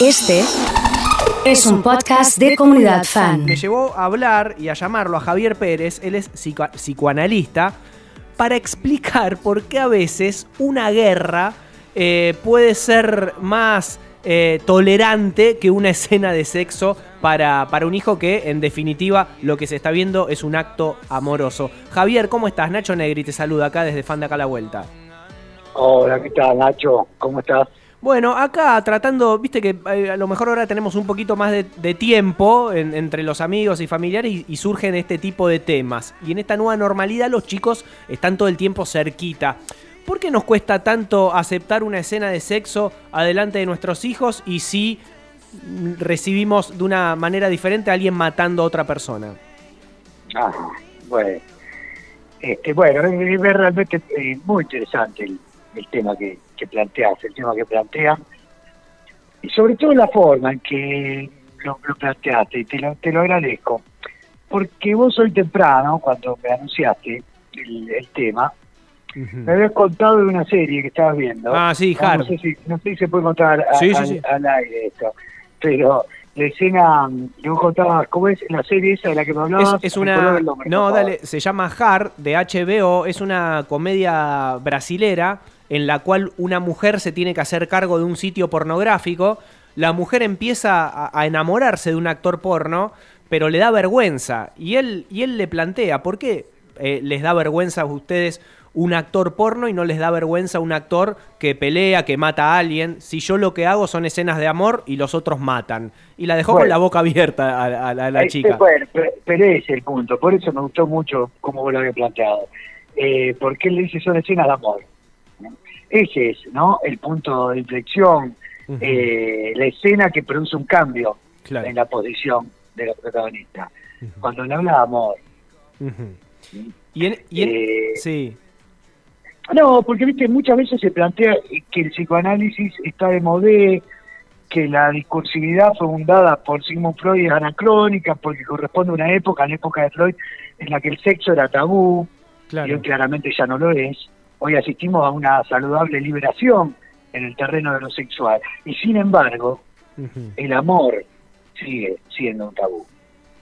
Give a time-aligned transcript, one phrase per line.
[0.00, 0.42] Este
[1.44, 3.44] es un podcast de comunidad fan.
[3.44, 7.72] Me llevó a hablar y a llamarlo a Javier Pérez, él es psico- psicoanalista,
[8.36, 11.52] para explicar por qué a veces una guerra
[11.94, 18.18] eh, puede ser más eh, tolerante que una escena de sexo para, para un hijo
[18.18, 21.70] que, en definitiva, lo que se está viendo es un acto amoroso.
[21.90, 22.70] Javier, ¿cómo estás?
[22.70, 24.84] Nacho Negri te saluda acá desde Fan de Acá a la Vuelta.
[25.74, 27.08] Hola, ¿qué tal, Nacho?
[27.18, 27.68] ¿Cómo estás?
[28.00, 31.94] Bueno, acá tratando, viste que eh, a lo mejor ahora tenemos un poquito más de,
[31.94, 36.14] tiempo en- entre los amigos y familiares y, surgen este tipo de temas.
[36.24, 39.56] Y en esta nueva normalidad los chicos están todo el tiempo cerquita.
[40.06, 44.60] ¿Por qué nos cuesta tanto aceptar una escena de sexo adelante de nuestros hijos y
[44.60, 45.00] si
[45.98, 49.34] recibimos de una manera diferente a alguien matando a otra persona?
[50.36, 50.52] Ah,
[51.08, 51.40] bueno.
[52.40, 55.40] Este, bueno, es, realmente eh, muy interesante el,
[55.78, 58.22] el tema que, que planteas, el tema que plantean.
[59.42, 61.30] Y sobre todo la forma en que
[61.64, 63.80] lo, lo planteaste, y te lo, te lo agradezco.
[64.48, 67.22] Porque vos hoy temprano, cuando me anunciaste
[67.54, 68.52] el, el tema,
[69.14, 71.54] me habías contado de una serie que estabas viendo.
[71.54, 72.18] Ah, sí, no, Har.
[72.18, 74.20] no sé si, no sé si se puede contar a- Sí, sí, al, sí.
[74.28, 75.12] al aire esto,
[75.60, 77.08] pero la escena
[77.42, 79.84] que vos contabas, ¿cómo es la serie esa de la que me Es, hablabas?
[79.84, 80.40] es acordé una.
[80.40, 83.06] nombre, No, dale, se llama Har de HBO.
[83.06, 88.04] Es una comedia brasilera en la cual una mujer se tiene que hacer cargo de
[88.04, 89.38] un sitio pornográfico.
[89.76, 92.92] La mujer empieza a, a enamorarse de un actor porno,
[93.28, 94.50] pero le da vergüenza.
[94.56, 96.46] Y él, y él le plantea: ¿por qué
[96.78, 98.40] eh, les da vergüenza a ustedes
[98.74, 102.58] un actor porno y no les da vergüenza un actor que pelea, que mata a
[102.58, 103.00] alguien?
[103.00, 105.92] Si yo lo que hago son escenas de amor y los otros matan.
[106.16, 108.56] Y la dejó con la boca abierta a, a la- a la chica.
[108.56, 111.78] bueno, pe- pero ese es el punto, por eso me gustó mucho como vos lo
[111.80, 112.48] habías planteado.
[112.96, 114.80] Eh, porque él le dice son escenas de amor.
[115.90, 116.00] ¿No?
[116.00, 116.78] Ese es, ¿no?
[116.84, 118.34] El punto de inflexión,
[118.80, 121.66] eh, la escena que produce un cambio Claro.
[121.66, 123.70] en la posición de la protagonista.
[124.20, 125.14] Cuando le habla de amor.
[125.80, 126.62] Ujú.
[126.94, 128.36] Y en, y en- Eh, sí,
[129.54, 131.34] No, porque viste, muchas veces se plantea
[131.70, 133.82] que el psicoanálisis está de modé,
[134.50, 139.44] que la discursividad fue fundada por Sigmund Freud es anacrónica, porque corresponde a una época,
[139.44, 140.14] a la época de Freud,
[140.58, 142.06] en la que el sexo era tabú,
[142.52, 143.96] y hoy claramente ya no lo es.
[144.38, 146.74] Hoy asistimos a una saludable liberación
[147.12, 148.40] en el terreno de lo sexual.
[148.64, 149.60] Y sin embargo,
[150.36, 151.04] el amor
[151.58, 152.86] sigue siendo un tabú.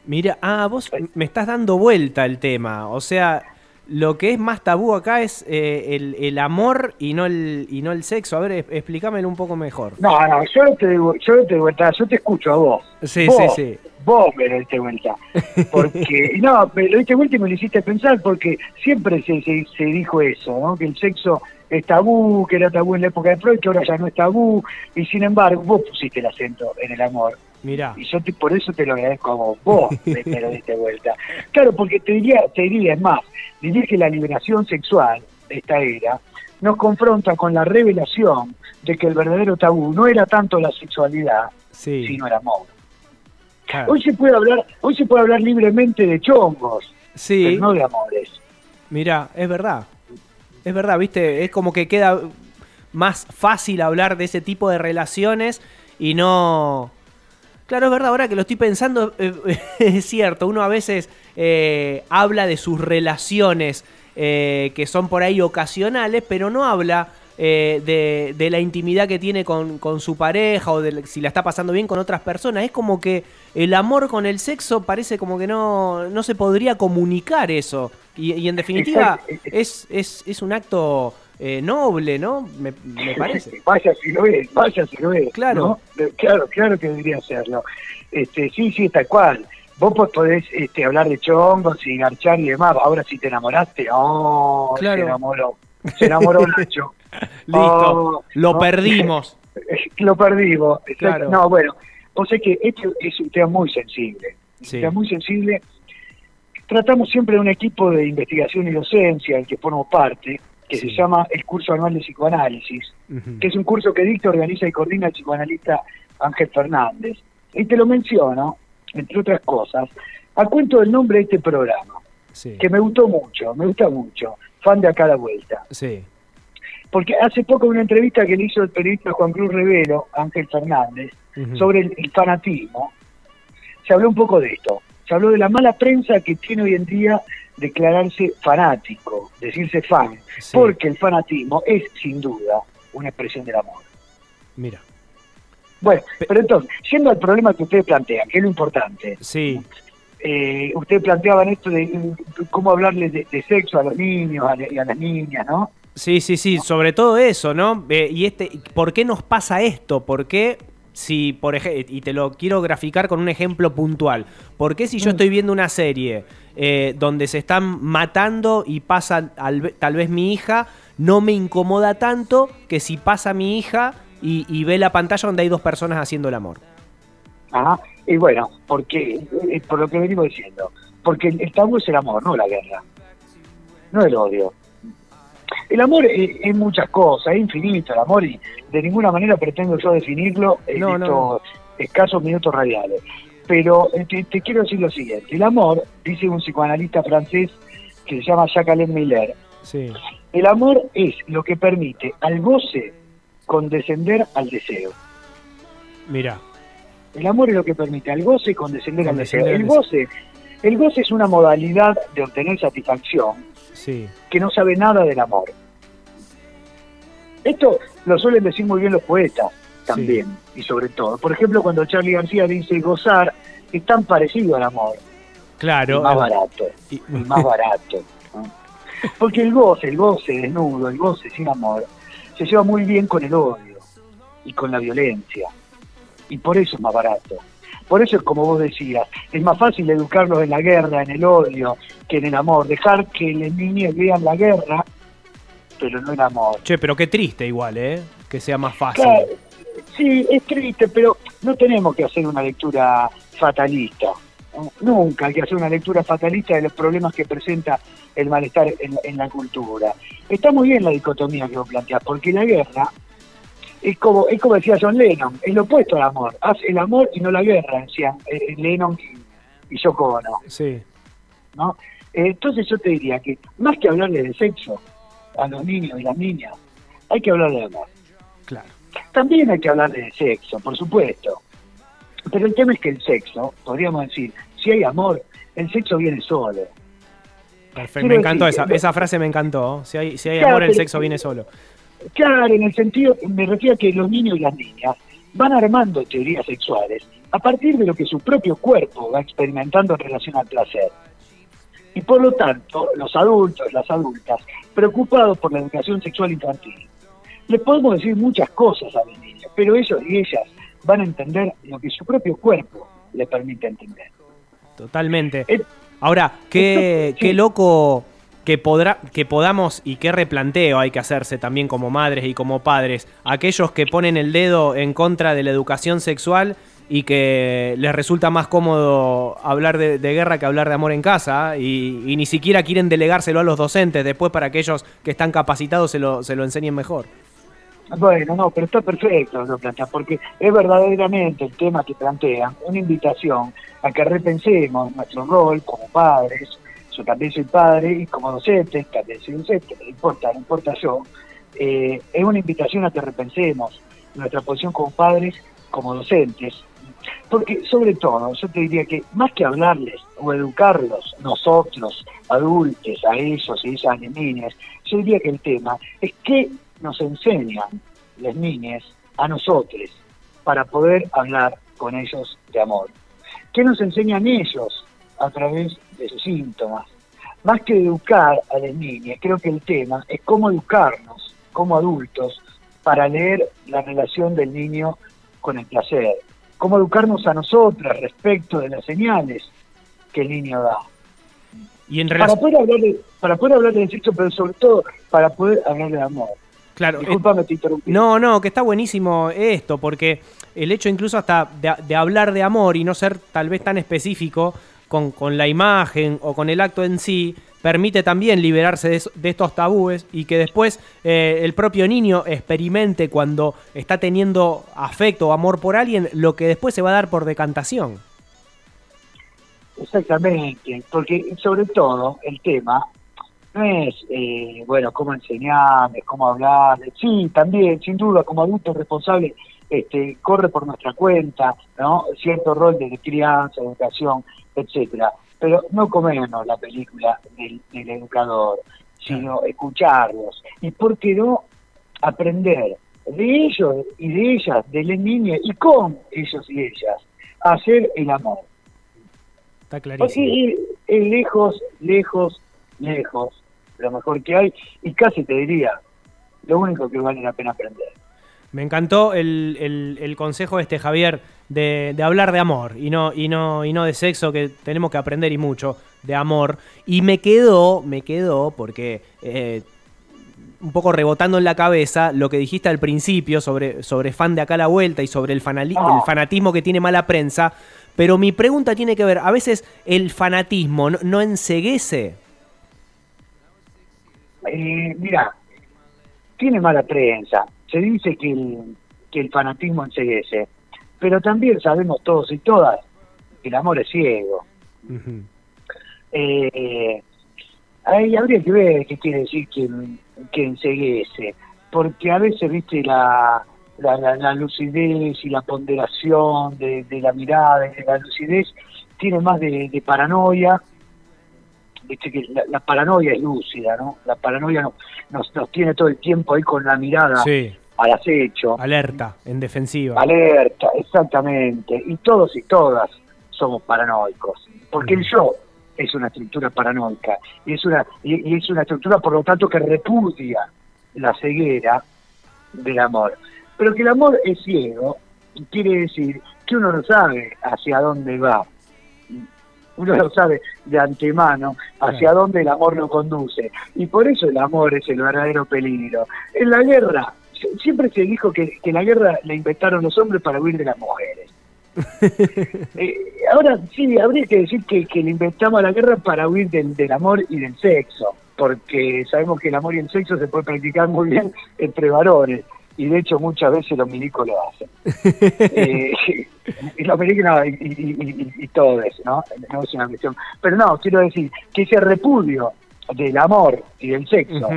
[0.07, 2.89] Mira, ah, vos me estás dando vuelta el tema.
[2.89, 3.43] O sea,
[3.89, 7.83] lo que es más tabú acá es eh, el, el amor y no el, y
[7.83, 8.37] no el sexo.
[8.37, 9.93] A ver, explícamelo un poco mejor.
[9.99, 12.85] No, no, yo no te digo, yo no te digo yo te escucho a vos.
[13.03, 13.79] Sí, vos, sí, sí.
[14.05, 15.15] Vos me lo diste vuelta.
[15.71, 19.67] Porque, no, me lo diste vuelta y me lo hiciste pensar porque siempre se, se,
[19.77, 20.77] se dijo eso, ¿no?
[20.77, 23.83] Que el sexo es tabú, que era tabú en la época de Freud, que ahora
[23.87, 24.63] ya no es tabú.
[24.95, 27.37] Y sin embargo, vos pusiste el acento en el amor.
[27.67, 27.95] Mirá.
[27.97, 29.59] Y yo te- por eso te lo agradezco a vos.
[29.65, 31.15] Vos me, lo diste vuelta.
[31.51, 33.21] Claro, porque te diría, te diría, es más,
[33.61, 36.21] diría que la liberación sexual de esta era
[36.61, 41.47] nos confronta con la revelación de que el verdadero tabú no era tanto la sexualidad,
[41.73, 42.07] Sí.
[42.07, 42.63] sino el amor.
[43.67, 43.93] claro.
[43.93, 47.83] Hoy se puede hablar, hoy se puede hablar libremente de chongos, Sí, pero no de
[47.83, 48.31] amores.
[48.91, 49.87] mirá, es verdad.
[50.65, 52.21] Es verdad, viste, es como que queda
[52.93, 55.61] más fácil hablar de ese tipo de relaciones
[55.99, 56.91] y no...
[57.67, 59.35] Claro, es verdad, ahora que lo estoy pensando, eh,
[59.81, 63.85] es cierto, uno a veces eh, habla de sus relaciones
[64.15, 69.19] eh, que son por ahí ocasionales, pero no habla eh, de, de la intimidad que
[69.19, 72.65] tiene con, con su pareja o de si la está pasando bien con otras personas.
[72.65, 76.79] Es como que el amor con el sexo parece como que no, no se podría
[76.79, 77.93] comunicar eso.
[78.17, 82.49] Y, y en definitiva es, es, es un acto eh, noble, ¿no?
[82.59, 83.61] Me, me parece.
[83.65, 85.33] Vaya si lo es, vaya si lo es.
[85.33, 85.79] Claro.
[86.17, 87.63] Claro, claro que debería serlo.
[88.11, 89.47] Este, sí, sí, tal cual.
[89.79, 92.77] Vos po- podés este, hablar de chongos y garchar y demás.
[92.83, 94.97] Ahora si te enamoraste, oh, Claro.
[94.97, 95.57] se enamoró.
[95.99, 96.95] Se enamoró Nacho.
[97.47, 98.59] Listo, Oh, lo no.
[98.59, 99.37] perdimos.
[99.99, 100.81] Lo perdimos.
[100.87, 100.99] Exacto.
[100.99, 101.31] Claro.
[101.31, 101.75] No, bueno,
[102.13, 104.37] o sea que este es un tema muy sensible.
[104.61, 104.77] Sí.
[104.77, 105.63] Un tema muy sensible.
[106.67, 110.91] Tratamos siempre de un equipo de investigación y docencia, del que formo parte, que Sí.
[110.91, 112.93] se llama el curso anual de psicoanálisis,
[113.41, 115.81] que es un curso que dicta, organiza y coordina el psicoanalista
[116.21, 117.19] Ángel Fernández.
[117.55, 118.57] Y te lo menciono,
[118.95, 119.89] entre otras cosas,
[120.35, 121.95] a cuento del nombre de este programa,
[122.33, 125.63] Sí, que me gustó mucho, me gusta mucho, fan de acá a la vuelta.
[125.71, 126.03] sí.
[126.89, 131.11] Porque hace poco una entrevista que le hizo el periodista Juan Cruz Rivero, Ángel Fernández,
[131.55, 132.93] sobre el, el fanatismo,
[133.87, 134.81] se habló un poco de esto.
[135.09, 137.21] Se habló de la mala prensa que tiene hoy en día
[137.57, 140.51] declararse fanático, decirse fan, Sí.
[140.53, 142.61] porque el fanatismo es sin duda
[142.93, 143.83] una expresión del amor.
[144.57, 144.81] Mira.
[145.81, 149.17] Bueno, pero entonces, yendo al problema que ustedes plantean, que es lo importante.
[149.21, 149.61] Sí.
[150.19, 152.13] Eh, ustedes planteaban esto de
[152.51, 155.71] cómo hablarles de, de sexo a los niños a, y a las niñas, ¿no?
[155.95, 157.85] Sí, sí, sí, sobre todo eso, ¿no?
[157.89, 160.05] Eh, y este, ¿por qué nos pasa esto?
[160.05, 160.59] ¿Por qué
[160.97, 164.25] si, por y te lo quiero graficar con un ejemplo puntual,
[164.57, 165.11] ¿por qué si yo Mm.
[165.11, 166.25] estoy viendo una serie
[166.57, 171.97] eh, donde se están matando y pasa al- tal vez mi hija, no me incomoda
[171.97, 175.99] tanto que si pasa mi hija y, y ve la pantalla donde hay dos personas
[175.99, 176.61] haciendo el amor?
[177.53, 177.79] Ajá.
[178.07, 179.21] Y bueno, porque,
[179.51, 180.73] eh, por lo que venimos diciendo,
[181.03, 182.83] porque el, el tabú es el amor, no la guerra,
[183.93, 184.55] no el odio.
[185.69, 188.39] El amor es, es muchas cosas, es infinito el amor y
[188.71, 191.41] de ninguna manera pretendo yo definirlo en No, estos no.
[191.79, 193.01] escasos minutos radiales.
[193.47, 197.51] Pero eh, te, te quiero decir lo siguiente, el amor, dice un psicoanalista francés
[198.05, 199.93] que se llama Jacques-Alain Miller, Sí.
[200.33, 202.93] el amor es lo que permite al goce
[203.47, 204.91] condescender al deseo.
[206.09, 206.39] Mira,
[207.15, 209.57] El amor es lo que permite al goce condescender al Condescender deseo.
[209.57, 210.07] al El deseo.
[210.09, 213.37] goce, el goce es una modalidad de obtener satisfacción
[213.77, 214.09] sí.
[214.31, 215.45] que no sabe nada del amor.
[217.45, 219.47] Esto lo suelen decir muy bien los poetas
[219.85, 221.17] también, y sobre todo.
[221.19, 223.33] Por ejemplo, cuando Charlie García dice gozar,
[223.73, 224.97] es tan parecido al amor,
[225.59, 225.99] Claro.
[225.99, 228.03] y más eh, barato, y- y más barato.
[228.35, 228.51] ¿no?
[229.19, 231.87] Porque el goce, el goce desnudo, el goce sin amor,
[232.37, 233.77] se lleva muy bien con el odio
[234.45, 235.49] y con la violencia.
[236.29, 237.37] Y por eso es más barato.
[237.89, 241.25] Por eso es como vos decías, es más fácil educarlos en la guerra, en el
[241.25, 241.77] odio,
[242.09, 242.67] que en el amor.
[242.67, 244.85] Dejar que los niños vean la guerra,
[245.79, 246.61] pero no el amor.
[246.63, 248.03] Che, pero qué triste igual, ¿eh?
[248.29, 249.05] Que sea más fácil.
[249.05, 249.27] Claro,
[249.97, 254.09] sí, es triste, pero no tenemos que hacer una lectura fatalista.
[254.81, 257.79] Nunca hay que hacer una lectura fatalista de los problemas que presenta
[258.17, 259.93] el malestar en, en la cultura.
[260.29, 262.91] Está muy bien la dicotomía que vos planteás, porque la guerra
[263.87, 266.37] es como, es como decía John Lennon, es lo opuesto al amor.
[266.41, 270.41] Haz el amor y no la guerra, decían eh, Lennon y, y Yoko Ono.
[270.49, 270.83] Sí.
[271.55, 271.77] ¿no?
[272.13, 274.81] Eh, Entonces yo te diría que más que hablarle de sexo
[275.39, 276.53] a los niños y las niñas,
[277.09, 277.87] hay que hablar de amor.
[278.47, 278.67] Claro.
[279.13, 281.41] También hay que hablar de sexo, por supuesto.
[282.33, 285.23] Pero el tema es que el sexo, podríamos decir, si hay amor,
[285.55, 286.63] el sexo viene solo.
[287.73, 288.01] Perfecto.
[288.01, 289.85] Quiero Me encantó decir esa, esa frase, me encantó.
[289.85, 291.47] Si hay, si hay Claro, amor, el sexo viene solo.
[292.13, 294.97] Claro, en el sentido, me refiero a que los niños y las niñas
[295.35, 300.01] van armando teorías sexuales a partir de lo que su propio cuerpo va experimentando en
[300.01, 300.89] relación al placer.
[301.95, 304.39] Y por lo tanto, los adultos, las adultas,
[304.75, 306.75] preocupados por la educación sexual infantil,
[307.49, 310.43] le podemos decir muchas cosas a los niños, pero ellos y ellas
[310.85, 314.09] van a entender lo que su propio cuerpo le permite entender.
[314.77, 315.45] Totalmente.
[315.49, 315.61] Eh,
[316.01, 317.27] Ahora, qué, esto- sí.
[317.27, 318.05] qué loco
[318.47, 322.61] que, podrá, que podamos y qué replanteo hay que hacerse también como madres y como
[322.61, 326.57] padres, aquellos que ponen el dedo en contra de la educación sexual
[326.89, 331.57] y que les resulta más cómodo hablar de, guerra que hablar de amor en casa
[331.59, 335.33] y, y ni siquiera quieren delegárselo a los docentes después para que ellos que están
[335.33, 337.07] capacitados se lo, se lo enseñen mejor.
[337.99, 342.79] Bueno, no, pero está perfecto lo plantea, porque es verdaderamente el tema que plantean una
[342.79, 343.53] invitación
[343.83, 346.59] a que repensemos nuestro rol como padres,
[346.97, 351.03] yo también soy padre, y como docente, también soy docente, no importa, no importa yo,
[351.59, 353.81] eh, es una invitación a que repensemos
[354.15, 355.35] nuestra posición como padres,
[355.71, 356.55] como docentes,
[357.29, 363.17] porque sobre todo, yo te diría que más que hablarles o educarlos nosotros, adultos, a
[363.17, 366.49] ellos y esas niñas, yo diría que el tema es que
[366.81, 367.81] nos enseñan
[368.19, 368.83] las niñas
[369.17, 369.91] a nosotros
[370.45, 372.89] para poder hablar con ellos de amor.
[373.53, 374.85] ¿Qué nos enseñan ellos
[375.19, 376.87] a través de sus síntomas?
[377.45, 382.43] Más que educar a las niñas, creo que el tema es cómo educarnos como adultos
[382.83, 384.99] para leer la relación del niño
[385.41, 386.15] con el placer.
[386.59, 389.43] Cómo educarnos a nosotras respecto de las señales
[390.13, 390.79] que el niño da.
[391.89, 395.31] Y en Para poder hablar de, para poder hablar de sexo, pero sobre todo para
[395.31, 396.29] poder hablar de amor.
[396.75, 397.91] Claro, Disculpame, te interrumpí.
[397.91, 400.21] No, no, que está buenísimo esto, porque
[400.55, 403.79] el hecho incluso hasta de, de hablar de amor y no ser tal vez tan
[403.79, 404.55] específico
[404.89, 409.11] con, con la imagen o con el acto en sí, permite también liberarse de, es-
[409.15, 415.29] de estos tabúes y que después eh, el propio niño experimente cuando está teniendo afecto
[415.29, 417.99] o amor por alguien, lo que después se va a dar por decantación.
[419.77, 422.83] Exactamente, porque sobre todo el tema
[423.53, 429.35] no es, eh, bueno, cómo enseñarles, cómo hablar, sí, también, sin duda, como adulto responsable,
[429.71, 432.05] este, corre por nuestra cuenta, ¿no?
[432.21, 438.61] Cierto rol de crianza, educación, etcétera, pero no comernos la película del, del educador,
[438.99, 441.45] sino escucharlos, y por qué no
[442.03, 447.03] aprender de ellos y de ellas, de las niñas y con ellos y ellas,
[447.41, 448.39] hacer el amor.
[449.63, 450.07] Está clarísimo.
[450.07, 450.57] Porque
[450.87, 452.41] es lejos, lejos,
[452.79, 453.43] lejos,
[453.79, 455.81] lo mejor que hay y casi te diría,
[456.47, 457.89] lo único que vale la pena aprender.
[458.53, 463.13] Me encantó el, el- el consejo este, Javier, de, de hablar de amor y no,
[463.13, 466.59] y, no, y no de sexo, que tenemos que aprender y mucho de amor.
[466.87, 469.63] Y me quedó, me quedó, porque eh,
[470.61, 474.41] un poco rebotando en la cabeza lo que dijiste al principio sobre, sobre fan de
[474.41, 475.63] acá a la vuelta y sobre el, Ah.
[475.99, 477.53] el fanatismo que tiene mala prensa.
[477.95, 482.15] Pero mi pregunta tiene que ver, a veces el fanatismo no, no enceguece.
[484.47, 485.35] Eh, mira,
[486.39, 487.45] tiene mala prensa.
[487.71, 488.77] Se dice que el,
[489.11, 490.49] que el fanatismo enseguece,
[490.99, 492.81] pero también sabemos todos y todas
[493.43, 494.45] que el amor es ciego.
[496.13, 497.03] Eh,
[497.85, 499.69] ahí habría que ver qué quiere decir que,
[500.33, 501.35] que enseguece,
[501.71, 503.43] porque a veces, viste, la,
[503.79, 508.47] la, la- la lucidez y la ponderación de, de la mirada de la lucidez
[508.99, 510.63] tiene más de, de paranoia.
[511.87, 513.99] Viste que la, la paranoia es lúcida, ¿no?
[514.05, 514.75] La paranoia no-
[515.11, 518.59] nos, nos tiene todo el tiempo ahí con la mirada Sí, al acecho.
[518.61, 520.01] alerta, en defensiva.
[520.01, 521.83] Alerta, exactamente.
[521.87, 522.91] Y todos y todas
[523.31, 524.49] somos paranoicos.
[524.71, 525.33] Porque el yo
[525.77, 527.19] es una estructura paranoica.
[527.45, 530.41] Y es una, y, y es una estructura, por lo tanto, que repudia
[530.95, 531.83] la ceguera
[532.53, 533.15] del amor.
[533.59, 534.97] Pero que el amor es ciego,
[535.51, 538.45] quiere decir que uno no sabe hacia dónde va.
[539.77, 543.51] Uno lo sabe de antemano hacia dónde el amor lo conduce.
[543.75, 546.07] Y por eso el amor es el verdadero peligro.
[546.35, 550.23] En la guerra, si- siempre se dijo que, que la guerra la inventaron los hombres
[550.23, 551.31] para huir de las mujeres.
[552.79, 552.95] Eh,
[553.33, 556.93] ahora sí, habría que decir que, que le inventamos la guerra para huir del, del
[556.93, 560.89] amor y del sexo, porque sabemos que el amor y el sexo se puede practicar
[560.89, 562.45] muy bien entre varones,
[562.77, 564.69] y de hecho muchas veces los milicos lo hacen.
[565.41, 565.93] Eh,
[566.79, 567.97] y los milicos no, y, y-
[568.39, 569.23] y- y todo eso, ¿no?
[569.53, 570.17] No es una cuestión.
[570.41, 572.53] Pero no, quiero decir que ese repudio
[572.95, 574.49] del amor y del sexo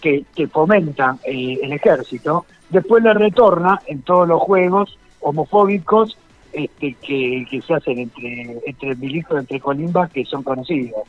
[0.00, 6.18] que, que fomentan eh, el ejército, después le retorna en todos los juegos homofóbicos
[6.52, 11.02] este, que, que se hacen entre, entre milicos, entre colimbas, que son conocidos.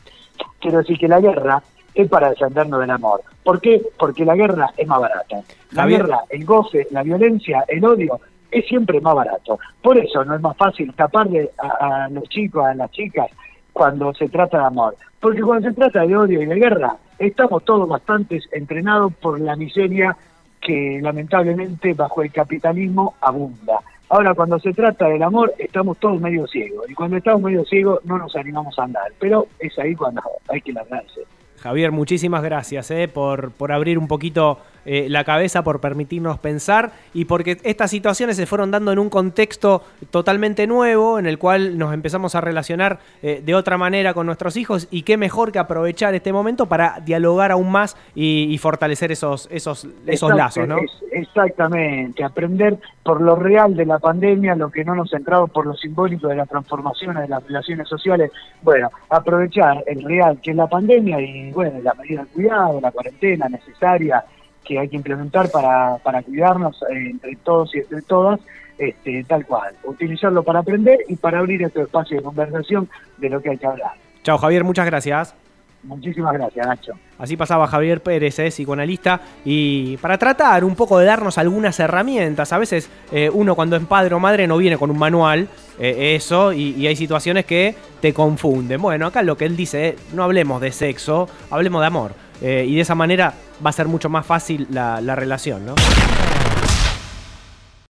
[0.60, 1.62] Quiero decir que la guerra
[1.94, 3.22] es para defendernos del amor.
[3.42, 3.82] ¿Por qué?
[3.98, 5.42] Porque la guerra es más barata.
[5.72, 6.02] La Javier.
[6.02, 8.20] guerra, el goce, la violencia, el odio,
[8.50, 9.58] es siempre más barato.
[9.82, 13.30] Por eso no es más fácil taparle a, a los chicos, a las chicas,
[13.72, 14.96] cuando se trata de amor.
[15.20, 19.56] Porque cuando se trata de odio y de guerra, estamos todos bastante entrenados por la
[19.56, 20.16] miseria
[20.60, 23.80] que lamentablemente bajo el capitalismo abunda.
[24.08, 26.90] Ahora, cuando se trata del amor, estamos todos medio ciegos.
[26.90, 29.12] Y cuando estamos medio ciegos, no nos animamos a andar.
[29.20, 31.20] Pero es ahí cuando hay que largarse.
[31.60, 36.92] Javier, muchísimas gracias eh, por, por abrir un poquito eh, la cabeza, por permitirnos pensar
[37.14, 41.78] y porque estas situaciones se fueron dando en un contexto totalmente nuevo, en el cual
[41.78, 45.58] nos empezamos a relacionar eh, de otra manera con nuestros hijos y qué mejor que
[45.58, 50.76] aprovechar este momento para dialogar aún más y, y fortalecer esos, esos, esos lazos, ¿no?
[51.10, 55.74] exactamente, aprender por lo real de la pandemia, lo que no nos centraba por lo
[55.74, 58.30] simbólico de las transformaciones de las relaciones sociales.
[58.62, 62.90] Bueno, aprovechar el real que es la pandemia y, bueno, la medida de cuidado, la
[62.90, 64.24] cuarentena necesaria
[64.64, 68.40] que hay que implementar para, para cuidarnos eh, entre todos y entre todas,
[68.78, 69.74] este, tal cual.
[69.84, 72.88] Utilizarlo para aprender y para abrir este espacio de conversación
[73.18, 73.92] de lo que hay que hablar.
[74.22, 75.34] Chao Javier, muchas gracias.
[75.82, 76.92] Muchísimas gracias, Nacho.
[77.18, 82.52] Así pasaba Javier Pérez, eh, psicoanalista, y para tratar un poco de darnos algunas herramientas.
[82.52, 85.48] A veces eh, uno cuando es padre o madre no viene con un manual,
[85.78, 88.80] eh, eso, y, y hay situaciones que te confunden.
[88.82, 92.12] Bueno, acá lo que él dice, eh, no hablemos de sexo, hablemos de amor.
[92.40, 95.74] Eh, y de esa manera va a ser mucho más fácil la, la relación, ¿no?